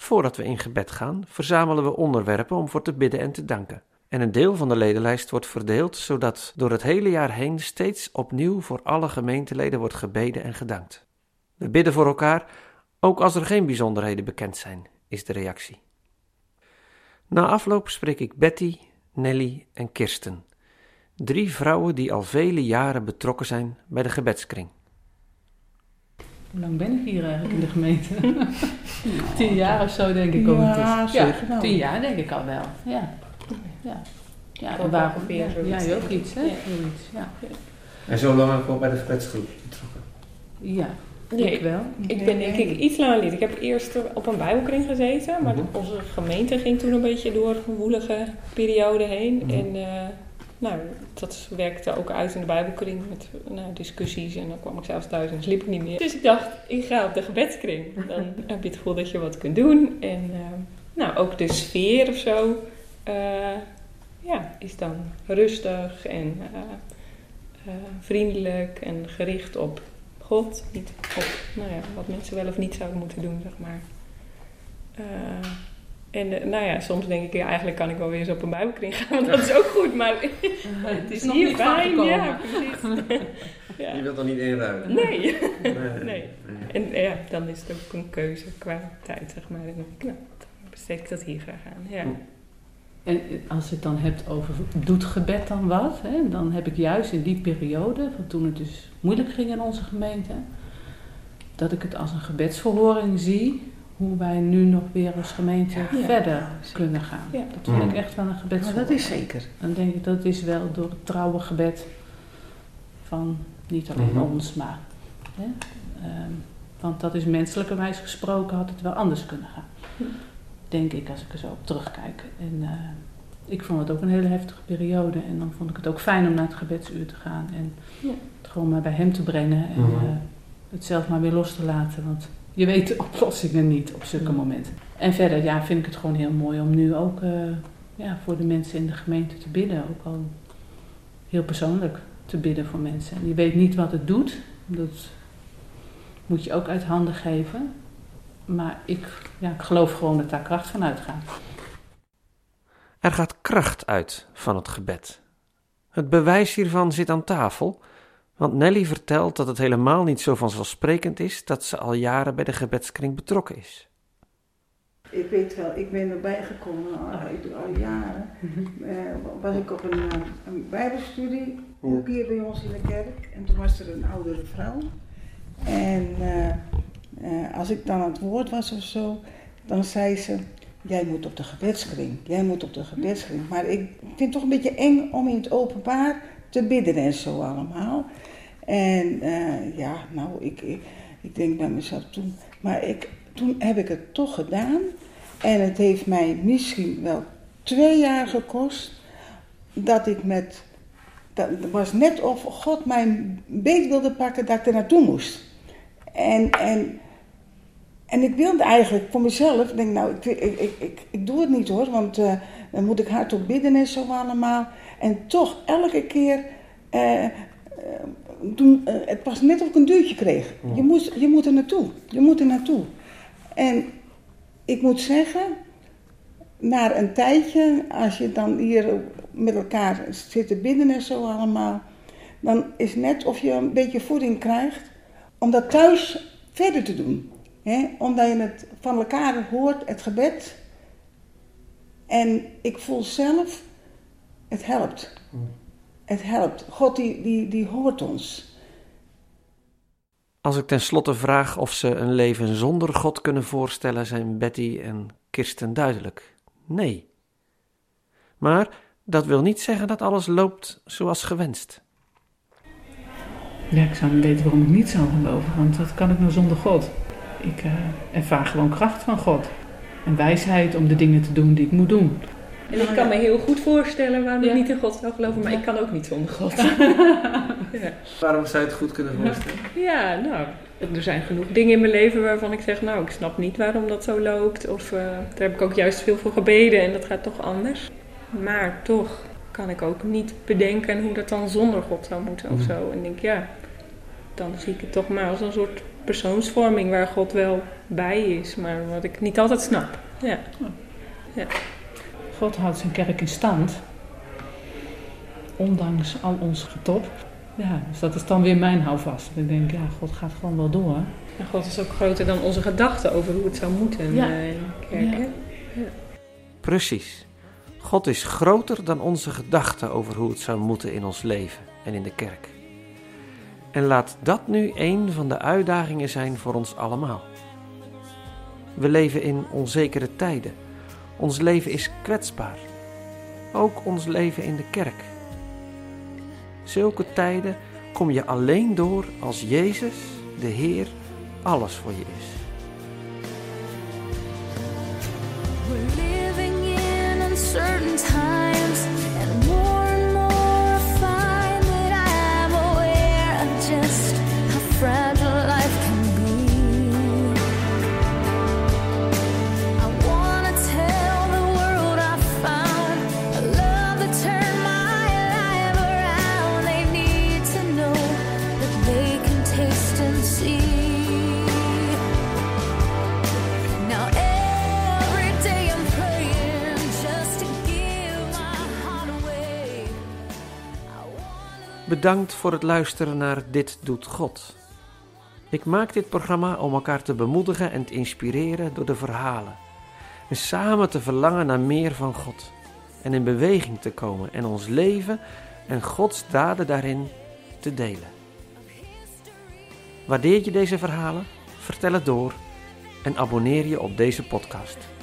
Voordat 0.00 0.36
we 0.36 0.44
in 0.44 0.58
gebed 0.58 0.90
gaan, 0.90 1.22
verzamelen 1.26 1.84
we 1.84 1.96
onderwerpen 1.96 2.56
om 2.56 2.68
voor 2.68 2.82
te 2.82 2.92
bidden 2.92 3.20
en 3.20 3.32
te 3.32 3.44
danken. 3.44 3.82
En 4.08 4.20
een 4.20 4.32
deel 4.32 4.56
van 4.56 4.68
de 4.68 4.76
ledenlijst 4.76 5.30
wordt 5.30 5.46
verdeeld, 5.46 5.96
zodat 5.96 6.52
door 6.56 6.70
het 6.70 6.82
hele 6.82 7.10
jaar 7.10 7.32
heen 7.32 7.58
steeds 7.58 8.10
opnieuw 8.12 8.60
voor 8.60 8.80
alle 8.82 9.08
gemeenteleden 9.08 9.78
wordt 9.78 9.94
gebeden 9.94 10.42
en 10.42 10.54
gedankt. 10.54 11.06
We 11.54 11.68
bidden 11.68 11.92
voor 11.92 12.06
elkaar, 12.06 12.50
ook 13.00 13.20
als 13.20 13.34
er 13.34 13.46
geen 13.46 13.66
bijzonderheden 13.66 14.24
bekend 14.24 14.56
zijn, 14.56 14.86
is 15.08 15.24
de 15.24 15.32
reactie. 15.32 15.80
Na 17.26 17.46
afloop 17.46 17.88
spreek 17.88 18.20
ik 18.20 18.36
Betty, 18.36 18.78
Nelly 19.12 19.66
en 19.72 19.92
Kirsten, 19.92 20.44
drie 21.14 21.52
vrouwen 21.52 21.94
die 21.94 22.12
al 22.12 22.22
vele 22.22 22.64
jaren 22.64 23.04
betrokken 23.04 23.46
zijn 23.46 23.78
bij 23.86 24.02
de 24.02 24.08
gebedskring. 24.08 24.68
Hoe 26.50 26.60
lang 26.60 26.76
ben 26.76 26.98
ik 26.98 27.04
hier 27.04 27.24
eigenlijk 27.24 27.54
in 27.54 27.60
de 27.60 27.66
gemeente? 27.66 28.14
tien 29.36 29.54
jaar 29.54 29.82
of 29.82 29.90
zo 29.90 30.12
denk 30.12 30.32
ik 30.32 30.46
ja, 30.46 31.08
ja, 31.12 31.34
tien 31.60 31.76
jaar 31.76 32.00
denk 32.00 32.18
ik 32.18 32.30
al 32.30 32.44
wel. 32.44 32.62
Ja. 32.84 33.14
Ja. 33.80 34.02
Ja, 34.52 34.78
en 34.78 34.90
waarom? 34.90 35.22
Ja, 35.28 35.46
ja, 35.64 35.94
ook 35.94 36.08
iets, 36.08 36.34
hè? 36.34 36.40
Ja. 36.40 37.28
ja. 37.40 37.48
En 38.08 38.18
zo 38.18 38.34
lang 38.34 38.68
ook 38.68 38.80
bij 38.80 38.90
de 38.90 38.96
gebedsgroep 38.96 39.48
betrokken? 39.68 40.00
Ja, 40.60 40.88
Nee, 41.36 41.52
ik 41.52 41.62
wel. 41.62 41.80
Ik 42.06 42.24
ben 42.24 42.38
denk 42.38 42.56
ik 42.56 42.78
iets 42.78 42.96
langer 42.96 43.24
niet. 43.24 43.32
Ik 43.32 43.40
heb 43.40 43.60
eerst 43.60 43.96
op 44.14 44.26
een 44.26 44.36
bijbelkring 44.36 44.86
gezeten, 44.86 45.36
maar 45.42 45.54
mhm. 45.54 45.64
onze 45.72 45.98
gemeente 46.12 46.58
ging 46.58 46.78
toen 46.78 46.92
een 46.92 47.00
beetje 47.00 47.32
door 47.32 47.56
een 47.66 47.74
woelige 47.74 48.26
periode 48.54 49.04
heen. 49.04 49.42
Mhm. 49.46 49.50
En 49.50 49.76
uh, 49.76 49.84
nou, 50.58 50.80
dat 51.14 51.48
werkte 51.56 51.96
ook 51.96 52.10
uit 52.10 52.34
in 52.34 52.40
de 52.40 52.46
bijbelkring 52.46 53.08
met 53.08 53.28
nou, 53.48 53.72
discussies 53.72 54.36
en 54.36 54.48
dan 54.48 54.60
kwam 54.60 54.78
ik 54.78 54.84
zelfs 54.84 55.06
thuis 55.08 55.30
en 55.30 55.42
sliep 55.42 55.60
ik 55.60 55.66
niet 55.66 55.82
meer. 55.82 55.98
Dus 55.98 56.14
ik 56.14 56.22
dacht, 56.22 56.48
ik 56.66 56.84
ga 56.84 57.04
op 57.04 57.14
de 57.14 57.22
gebedskring. 57.22 58.06
Dan 58.06 58.34
heb 58.46 58.62
je 58.62 58.68
het 58.68 58.76
gevoel 58.76 58.94
dat 58.94 59.10
je 59.10 59.18
wat 59.18 59.38
kunt 59.38 59.56
doen. 59.56 59.96
En 60.00 60.30
uh, 60.32 60.38
nou, 60.92 61.16
ook 61.16 61.38
de 61.38 61.52
sfeer 61.52 62.08
of 62.08 62.16
zo 62.16 62.62
uh, 63.08 63.14
ja, 64.20 64.56
is 64.58 64.76
dan 64.76 64.96
rustig 65.26 66.06
en 66.06 66.40
vriendelijk 68.00 68.78
en 68.80 69.08
gericht 69.08 69.56
op 69.56 69.80
God, 70.18 70.64
niet 70.72 70.90
op 71.16 71.24
nou 71.56 71.70
ja, 71.70 71.80
wat 71.94 72.08
mensen 72.08 72.36
wel 72.36 72.46
of 72.46 72.58
niet 72.58 72.74
zouden 72.74 72.98
moeten 72.98 73.22
doen, 73.22 73.40
zeg 73.42 73.52
maar. 73.58 73.80
En 76.10 76.26
uh, 76.32 76.44
nou 76.44 76.64
ja, 76.64 76.80
soms 76.80 77.06
denk 77.06 77.26
ik, 77.26 77.32
ja, 77.32 77.46
eigenlijk 77.46 77.76
kan 77.76 77.90
ik 77.90 77.96
wel 77.96 78.08
weer 78.08 78.18
eens 78.18 78.28
op 78.28 78.42
een 78.42 78.50
bijbelkring 78.50 78.96
gaan, 78.96 79.08
want 79.08 79.26
dat 79.26 79.38
is 79.38 79.52
ook 79.52 79.64
goed, 79.64 79.94
maar 79.94 80.14
het 80.84 81.10
is 81.10 81.32
hier 81.32 81.56
fijn. 81.56 81.96
Ja, 81.96 82.38
precies. 82.40 83.20
ja. 83.84 83.94
Je 83.94 84.02
wilt 84.02 84.16
dan 84.16 84.26
niet 84.26 84.38
inruimen? 84.38 84.94
Nee. 84.94 85.36
nee. 85.62 85.74
nee. 86.04 86.24
En 86.72 86.90
ja, 86.90 87.16
dan 87.30 87.48
is 87.48 87.60
het 87.60 87.70
ook 87.70 87.92
een 87.92 88.10
keuze 88.10 88.44
qua 88.58 88.90
tijd, 89.02 89.32
zeg 89.34 89.48
maar. 89.48 89.60
En 89.60 89.74
dan, 89.76 89.86
nou, 89.98 90.16
dan 90.38 90.48
besteed 90.70 90.98
ik 90.98 91.08
dat 91.08 91.22
hier 91.22 91.40
graag 91.40 91.74
aan. 91.74 91.86
Ja. 91.88 92.02
Hm. 92.02 92.08
En 93.02 93.20
als 93.48 93.68
je 93.68 93.74
het 93.74 93.82
dan 93.82 93.98
hebt 93.98 94.28
over 94.28 94.54
doet 94.76 95.04
gebed 95.04 95.48
dan 95.48 95.66
wat, 95.66 96.00
hè, 96.02 96.28
dan 96.28 96.52
heb 96.52 96.66
ik 96.66 96.76
juist 96.76 97.12
in 97.12 97.22
die 97.22 97.40
periode, 97.40 98.10
van 98.16 98.26
toen 98.26 98.44
het 98.44 98.56
dus 98.56 98.90
moeilijk 99.00 99.32
ging 99.32 99.50
in 99.50 99.60
onze 99.60 99.82
gemeente, 99.82 100.32
dat 101.54 101.72
ik 101.72 101.82
het 101.82 101.96
als 101.96 102.12
een 102.12 102.20
gebedsverhoring 102.20 103.20
zie, 103.20 103.72
hoe 103.98 104.16
wij 104.16 104.38
nu 104.38 104.64
nog 104.64 104.82
weer 104.92 105.12
als 105.16 105.32
gemeente 105.32 105.80
verder 106.04 106.48
kunnen 106.72 107.00
gaan. 107.00 107.28
Ja. 107.32 107.44
Dat 107.62 107.74
vind 107.74 107.90
ik 107.90 107.96
echt 107.96 108.14
wel 108.14 108.26
een 108.26 108.38
gebedsverhoring. 108.38 108.88
dat 108.88 108.98
is 108.98 109.06
zeker. 109.06 109.42
Dan 109.60 109.72
denk 109.72 109.94
ik 109.94 110.04
dat 110.04 110.24
is 110.24 110.42
wel 110.42 110.72
door 110.72 110.90
het 110.90 111.06
trouwe 111.06 111.40
gebed 111.40 111.86
van 113.02 113.36
niet 113.68 113.90
alleen 113.90 114.12
mhm. 114.12 114.22
ons, 114.22 114.54
maar. 114.54 114.78
Hè, 115.34 115.44
um, 116.24 116.44
want 116.80 117.00
dat 117.00 117.14
is 117.14 117.24
menselijkerwijs 117.24 117.98
gesproken, 117.98 118.56
had 118.56 118.70
het 118.70 118.80
wel 118.80 118.92
anders 118.92 119.26
kunnen 119.26 119.48
gaan. 119.54 119.64
Denk 120.68 120.92
ik 120.92 121.10
als 121.10 121.22
ik 121.22 121.32
er 121.32 121.38
zo 121.38 121.46
op 121.46 121.66
terugkijk. 121.66 122.24
En 122.40 122.58
uh, 122.60 122.70
ik 123.44 123.62
vond 123.64 123.78
het 123.78 123.90
ook 123.90 124.02
een 124.02 124.08
hele 124.08 124.28
heftige 124.28 124.60
periode. 124.64 125.18
En 125.28 125.38
dan 125.38 125.52
vond 125.56 125.70
ik 125.70 125.76
het 125.76 125.86
ook 125.86 126.00
fijn 126.00 126.26
om 126.26 126.34
naar 126.34 126.46
het 126.46 126.54
gebedsuur 126.54 127.06
te 127.06 127.14
gaan. 127.14 127.48
En 127.54 127.72
ja. 128.00 128.14
het 128.42 128.50
gewoon 128.50 128.68
maar 128.68 128.80
bij 128.80 128.92
hem 128.92 129.12
te 129.12 129.22
brengen. 129.22 129.68
En 129.68 129.80
uh, 129.80 130.16
het 130.70 130.84
zelf 130.84 131.08
maar 131.08 131.20
weer 131.20 131.32
los 131.32 131.54
te 131.54 131.64
laten. 131.64 132.04
Want 132.04 132.28
je 132.52 132.66
weet 132.66 132.86
de 132.86 132.98
oplossingen 132.98 133.68
niet 133.68 133.92
op 133.92 134.04
zulke 134.04 134.32
momenten. 134.32 134.72
En 134.98 135.12
verder 135.12 135.44
ja, 135.44 135.62
vind 135.62 135.78
ik 135.78 135.84
het 135.84 135.96
gewoon 135.96 136.16
heel 136.16 136.30
mooi 136.30 136.60
om 136.60 136.74
nu 136.74 136.94
ook 136.94 137.22
uh, 137.22 137.50
ja, 137.94 138.18
voor 138.24 138.36
de 138.36 138.44
mensen 138.44 138.78
in 138.78 138.86
de 138.86 138.92
gemeente 138.92 139.38
te 139.38 139.48
bidden. 139.48 139.84
Ook 139.90 140.04
al 140.04 140.24
heel 141.28 141.42
persoonlijk 141.42 141.98
te 142.26 142.36
bidden 142.36 142.66
voor 142.66 142.78
mensen. 142.78 143.16
En 143.16 143.28
je 143.28 143.34
weet 143.34 143.54
niet 143.54 143.74
wat 143.74 143.92
het 143.92 144.06
doet. 144.06 144.38
Dat 144.66 145.08
moet 146.26 146.44
je 146.44 146.52
ook 146.52 146.68
uit 146.68 146.84
handen 146.84 147.14
geven. 147.14 147.72
Maar 148.44 148.80
ik, 148.84 149.06
ja, 149.38 149.50
ik 149.50 149.62
geloof 149.62 149.92
gewoon 149.92 150.16
dat 150.16 150.30
daar 150.30 150.42
kracht 150.42 150.66
van 150.66 150.84
uitgaat. 150.84 151.24
Er 153.00 153.12
gaat 153.12 153.40
kracht 153.40 153.86
uit 153.86 154.26
van 154.32 154.56
het 154.56 154.68
gebed. 154.68 155.20
Het 155.90 156.10
bewijs 156.10 156.54
hiervan 156.54 156.92
zit 156.92 157.10
aan 157.10 157.24
tafel, 157.24 157.80
want 158.38 158.54
Nelly 158.54 158.84
vertelt 158.84 159.36
dat 159.36 159.46
het 159.46 159.58
helemaal 159.58 160.04
niet 160.04 160.20
zo 160.20 160.34
vanzelfsprekend 160.34 161.20
is 161.20 161.44
dat 161.44 161.64
ze 161.64 161.78
al 161.78 161.92
jaren 161.92 162.34
bij 162.34 162.44
de 162.44 162.52
gebedskring 162.52 163.14
betrokken 163.14 163.56
is. 163.56 163.88
Ik 165.10 165.30
weet 165.30 165.56
wel, 165.56 165.76
ik 165.76 165.90
ben 165.90 166.10
erbij 166.10 166.42
gekomen 166.42 166.98
al, 166.98 167.18
al 167.64 167.78
jaren. 167.78 168.30
Uh, 168.80 168.90
was 169.40 169.56
ik 169.56 169.70
op 169.70 169.82
een, 169.84 170.10
eh, 170.10 170.20
een 170.46 170.66
bijbelstudie, 170.70 171.58
ook 171.80 172.06
hier 172.06 172.26
bij 172.26 172.40
ons 172.40 172.62
in 172.62 172.70
de 172.70 172.88
kerk. 172.88 173.28
En 173.34 173.44
toen 173.44 173.56
was 173.56 173.80
er 173.80 173.92
een 173.92 174.04
oudere 174.12 174.44
vrouw. 174.44 174.78
En 175.64 176.16
uh, 176.20 177.56
als 177.58 177.70
ik 177.70 177.86
dan 177.86 178.00
aan 178.00 178.10
het 178.10 178.20
woord 178.20 178.50
was 178.50 178.72
of 178.72 178.82
zo, 178.82 179.20
dan 179.66 179.84
zei 179.84 180.16
ze, 180.16 180.38
jij 180.82 181.04
moet 181.04 181.26
op 181.26 181.36
de 181.36 181.42
gebedskring, 181.42 182.18
jij 182.22 182.44
moet 182.44 182.64
op 182.64 182.74
de 182.74 182.84
gebedskring. 182.84 183.48
Maar 183.48 183.64
ik 183.64 183.90
vind 184.00 184.18
het 184.18 184.32
toch 184.32 184.42
een 184.42 184.48
beetje 184.48 184.74
eng 184.74 185.12
om 185.12 185.28
in 185.28 185.36
het 185.36 185.50
openbaar 185.50 186.22
te 186.48 186.62
bidden 186.62 186.96
en 186.96 187.12
zo 187.12 187.40
allemaal. 187.40 188.04
En 188.64 189.24
uh, 189.24 189.76
ja, 189.76 189.94
nou, 190.12 190.44
ik, 190.44 190.60
ik, 191.20 191.34
denk 191.34 191.58
bij 191.58 191.68
mezelf 191.68 192.02
toen, 192.10 192.34
maar 192.60 192.84
ik, 192.84 193.08
toen 193.32 193.54
heb 193.58 193.76
ik 193.76 193.88
het 193.88 194.14
toch 194.14 194.34
gedaan. 194.34 194.80
En 195.42 195.60
het 195.60 195.78
heeft 195.78 196.06
mij 196.06 196.38
misschien 196.42 197.02
wel 197.02 197.24
twee 197.62 197.98
jaar 197.98 198.26
gekost 198.26 198.92
dat 199.72 200.06
ik 200.06 200.24
met, 200.24 200.62
dat 201.32 201.48
was 201.70 201.92
net 201.92 202.20
of 202.20 202.42
God 202.42 202.84
mijn 202.84 203.42
beet 203.46 203.88
wilde 203.88 204.12
pakken 204.12 204.46
dat 204.46 204.58
ik 204.58 204.66
er 204.66 204.72
naartoe 204.72 205.04
moest. 205.04 205.44
En, 206.12 206.50
en 206.50 207.00
en 208.08 208.22
ik 208.22 208.36
wilde 208.36 208.62
eigenlijk 208.62 209.04
voor 209.10 209.20
mezelf, 209.20 209.72
denk 209.72 209.92
nou, 209.92 210.14
ik, 210.14 210.24
ik, 210.24 210.60
ik, 210.78 211.06
ik, 211.10 211.26
doe 211.26 211.40
het 211.40 211.48
niet 211.48 211.68
hoor, 211.68 211.90
want 211.90 212.18
uh, 212.18 212.32
dan 212.72 212.84
moet 212.84 213.00
ik 213.00 213.08
hardop 213.08 213.46
bidden 213.46 213.76
en 213.76 213.86
zo 213.86 214.04
allemaal. 214.08 214.68
En 215.00 215.26
toch 215.26 215.62
elke 215.66 216.02
keer, 216.02 216.44
uh, 216.94 217.24
toen, 218.56 218.82
het 218.84 219.20
was 219.24 219.40
net 219.40 219.60
of 219.60 219.68
ik 219.68 219.74
een 219.74 219.84
duwtje 219.84 220.14
kreeg. 220.14 220.54
Je, 220.74 220.82
moet, 220.82 221.12
je 221.16 221.28
moet 221.28 221.46
er 221.46 221.52
naartoe, 221.52 221.86
je 222.06 222.20
moet 222.20 222.40
er 222.40 222.46
naartoe. 222.46 222.84
En 223.54 223.84
ik 224.64 224.82
moet 224.82 225.00
zeggen, 225.00 225.42
na 226.58 226.96
een 226.96 227.12
tijdje, 227.12 227.84
als 227.88 228.18
je 228.18 228.32
dan 228.32 228.58
hier 228.58 229.00
met 229.30 229.54
elkaar 229.54 230.06
zit 230.10 230.46
te 230.46 230.56
bidden 230.56 230.90
en 230.90 231.02
zo 231.02 231.24
allemaal, 231.24 231.82
dan 232.40 232.64
is 232.76 232.94
net 232.94 233.24
of 233.24 233.38
je 233.38 233.50
een 233.50 233.72
beetje 233.72 234.00
voeding 234.00 234.38
krijgt 234.38 234.90
om 235.38 235.50
dat 235.50 235.70
thuis 235.70 236.32
verder 236.52 236.84
te 236.84 236.94
doen. 236.94 237.32
Hè? 237.62 237.88
Omdat 237.98 238.26
je 238.26 238.36
het 238.36 238.66
van 238.80 238.98
elkaar 238.98 239.48
hoort, 239.50 239.88
het 239.88 240.02
gebed. 240.02 240.56
En 242.06 242.44
ik 242.62 242.78
voel 242.78 243.02
zelf, 243.02 243.62
het 244.48 244.66
helpt. 244.66 245.12
Het 246.04 246.22
helpt. 246.22 246.66
God 246.70 246.96
die, 246.96 247.22
die, 247.22 247.48
die 247.48 247.66
hoort 247.66 248.02
ons. 248.02 248.52
Als 250.40 250.56
ik 250.56 250.66
tenslotte 250.66 251.14
vraag 251.14 251.56
of 251.58 251.72
ze 251.72 251.94
een 251.94 252.12
leven 252.12 252.54
zonder 252.54 252.94
God 252.94 253.20
kunnen 253.20 253.44
voorstellen, 253.44 254.06
zijn 254.06 254.38
Betty 254.38 254.80
en 254.82 255.08
Kirsten 255.30 255.74
duidelijk. 255.74 256.34
Nee. 256.66 257.10
Maar 258.38 258.68
dat 259.04 259.26
wil 259.26 259.42
niet 259.42 259.60
zeggen 259.60 259.86
dat 259.86 260.02
alles 260.02 260.26
loopt 260.26 260.80
zoals 260.84 261.22
gewenst. 261.22 261.80
Ja, 263.70 263.84
ik 263.84 263.94
zou 263.94 264.12
niet 264.12 264.24
weten 264.24 264.44
waarom 264.44 264.62
ik 264.62 264.68
niet 264.68 264.88
zou 264.88 265.08
geloven, 265.08 265.56
want 265.56 265.76
dat 265.76 265.94
kan 265.94 266.10
ik 266.10 266.18
nou 266.18 266.30
zonder 266.30 266.56
God. 266.56 266.90
Ik 267.40 267.64
uh, 267.64 267.72
ervaar 268.12 268.46
gewoon 268.46 268.70
kracht 268.70 269.02
van 269.02 269.18
God. 269.18 269.50
En 270.04 270.16
wijsheid 270.16 270.74
om 270.74 270.88
de 270.88 270.96
dingen 270.96 271.22
te 271.22 271.32
doen 271.32 271.54
die 271.54 271.66
ik 271.66 271.72
moet 271.72 271.88
doen. 271.88 272.18
En 272.70 272.80
ik 272.80 272.88
kan 272.94 273.08
me 273.08 273.14
heel 273.14 273.38
goed 273.38 273.60
voorstellen 273.60 274.24
waarom 274.24 274.42
ik 274.42 274.54
niet 274.54 274.68
in 274.68 274.78
God 274.78 274.94
zou 275.00 275.12
geloven, 275.12 275.42
maar 275.42 275.52
ik 275.52 275.62
kan 275.62 275.78
ook 275.78 275.92
niet 275.92 276.06
zonder 276.06 276.34
God. 276.34 276.54
ja. 277.82 277.92
Waarom 278.20 278.46
zou 278.46 278.62
je 278.62 278.68
het 278.68 278.78
goed 278.78 278.92
kunnen 278.92 279.14
voorstellen? 279.22 279.58
Ja, 279.74 280.20
nou, 280.20 280.46
er 280.94 281.02
zijn 281.02 281.22
genoeg 281.22 281.46
dingen 281.52 281.72
in 281.72 281.80
mijn 281.80 281.92
leven 281.92 282.22
waarvan 282.22 282.52
ik 282.52 282.60
zeg, 282.60 282.82
nou, 282.82 283.02
ik 283.02 283.10
snap 283.10 283.38
niet 283.38 283.56
waarom 283.56 283.88
dat 283.88 284.04
zo 284.04 284.20
loopt. 284.20 284.68
Of 284.68 284.92
uh, 284.92 284.98
daar 284.98 285.48
heb 285.48 285.54
ik 285.54 285.62
ook 285.62 285.74
juist 285.74 286.00
veel 286.00 286.16
voor 286.16 286.32
gebeden 286.32 286.80
en 286.80 286.92
dat 286.92 287.04
gaat 287.04 287.22
toch 287.22 287.42
anders. 287.42 287.90
Maar 288.30 288.80
toch 288.82 289.24
kan 289.50 289.70
ik 289.70 289.82
ook 289.82 290.02
niet 290.02 290.34
bedenken 290.44 291.02
hoe 291.02 291.14
dat 291.14 291.28
dan 291.28 291.48
zonder 291.48 291.82
God 291.82 292.06
zou 292.08 292.22
moeten 292.22 292.50
of 292.50 292.60
zo. 292.60 292.90
En 292.92 293.02
denk, 293.02 293.18
ja, 293.18 293.48
dan 294.34 294.52
zie 294.56 294.72
ik 294.72 294.80
het 294.80 294.92
toch 294.92 295.08
maar 295.08 295.30
als 295.30 295.40
een 295.40 295.52
soort 295.52 295.82
persoonsvorming 296.04 296.90
waar 296.90 297.06
God 297.06 297.32
wel 297.32 297.62
bij 297.86 298.22
is, 298.22 298.56
maar 298.56 298.88
wat 298.88 299.04
ik 299.04 299.20
niet 299.20 299.38
altijd 299.38 299.60
snap. 299.60 299.98
Ja. 300.22 300.38
ja. 301.32 301.46
God 302.38 302.56
houdt 302.56 302.78
zijn 302.78 302.92
kerk 302.92 303.20
in 303.20 303.28
stand, 303.28 303.80
ondanks 305.56 306.16
al 306.22 306.36
ons 306.40 306.62
getop. 306.62 307.10
Ja, 307.54 307.82
dus 307.90 308.00
dat 308.00 308.14
is 308.14 308.26
dan 308.26 308.42
weer 308.42 308.56
mijn 308.56 308.80
houvast. 308.80 309.30
Ik 309.34 309.48
denk, 309.48 309.70
ja, 309.70 309.80
God 309.98 310.12
gaat 310.12 310.32
gewoon 310.40 310.56
wel 310.56 310.70
door. 310.70 310.96
En 311.38 311.46
God 311.50 311.66
is 311.66 311.78
ook 311.78 311.88
groter 311.88 312.26
dan 312.26 312.40
onze 312.40 312.62
gedachten 312.62 313.12
over 313.12 313.34
hoe 313.34 313.44
het 313.44 313.56
zou 313.56 313.72
moeten 313.72 314.14
ja. 314.14 314.26
in 314.26 314.58
de 314.58 314.86
kerk. 314.88 315.02
Ja. 315.02 315.18
Ja. 315.72 315.88
Precies. 316.60 317.26
God 317.78 318.06
is 318.06 318.24
groter 318.24 318.84
dan 318.84 319.00
onze 319.00 319.30
gedachten 319.30 319.92
over 319.92 320.14
hoe 320.14 320.30
het 320.30 320.40
zou 320.40 320.58
moeten 320.58 320.92
in 320.92 321.04
ons 321.04 321.22
leven 321.22 321.62
en 321.84 321.94
in 321.94 322.02
de 322.02 322.14
kerk. 322.14 322.48
En 323.70 323.84
laat 323.84 324.16
dat 324.22 324.48
nu 324.48 324.72
een 324.74 325.12
van 325.12 325.28
de 325.28 325.38
uitdagingen 325.38 326.08
zijn 326.08 326.38
voor 326.38 326.54
ons 326.54 326.76
allemaal. 326.76 327.22
We 328.74 328.88
leven 328.88 329.22
in 329.22 329.44
onzekere 329.50 330.16
tijden. 330.16 330.52
Ons 331.18 331.40
leven 331.40 331.70
is 331.70 331.90
kwetsbaar. 332.02 332.58
Ook 333.52 333.84
ons 333.84 334.06
leven 334.06 334.42
in 334.42 334.56
de 334.56 334.70
kerk. 334.70 335.04
Zulke 336.64 337.04
tijden 337.12 337.56
kom 337.92 338.10
je 338.10 338.26
alleen 338.26 338.74
door 338.74 339.04
als 339.18 339.40
Jezus, 339.40 339.94
de 340.40 340.46
Heer, 340.46 340.86
alles 341.42 341.74
voor 341.74 341.92
je 341.92 342.04
is. 342.18 342.47
Bedankt 382.08 382.34
voor 382.34 382.52
het 382.52 382.62
luisteren 382.62 383.16
naar 383.16 383.42
Dit 383.50 383.78
Doet 383.82 384.06
God. 384.06 384.56
Ik 385.48 385.64
maak 385.64 385.92
dit 385.92 386.08
programma 386.08 386.54
om 386.54 386.74
elkaar 386.74 387.02
te 387.02 387.14
bemoedigen 387.14 387.72
en 387.72 387.84
te 387.84 387.94
inspireren 387.94 388.74
door 388.74 388.84
de 388.84 388.94
verhalen. 388.94 389.56
En 390.28 390.36
samen 390.36 390.90
te 390.90 391.00
verlangen 391.00 391.46
naar 391.46 391.60
meer 391.60 391.94
van 391.94 392.14
God. 392.14 392.52
En 393.02 393.14
in 393.14 393.24
beweging 393.24 393.80
te 393.80 393.90
komen 393.90 394.32
en 394.32 394.44
ons 394.44 394.66
leven 394.66 395.20
en 395.66 395.82
Gods 395.82 396.24
daden 396.30 396.66
daarin 396.66 397.08
te 397.60 397.74
delen. 397.74 398.08
Waardeer 400.06 400.44
je 400.44 400.50
deze 400.50 400.78
verhalen? 400.78 401.26
Vertel 401.58 401.92
het 401.92 402.04
door 402.04 402.32
en 403.02 403.16
abonneer 403.16 403.66
je 403.66 403.80
op 403.80 403.96
deze 403.96 404.22
podcast. 404.22 404.97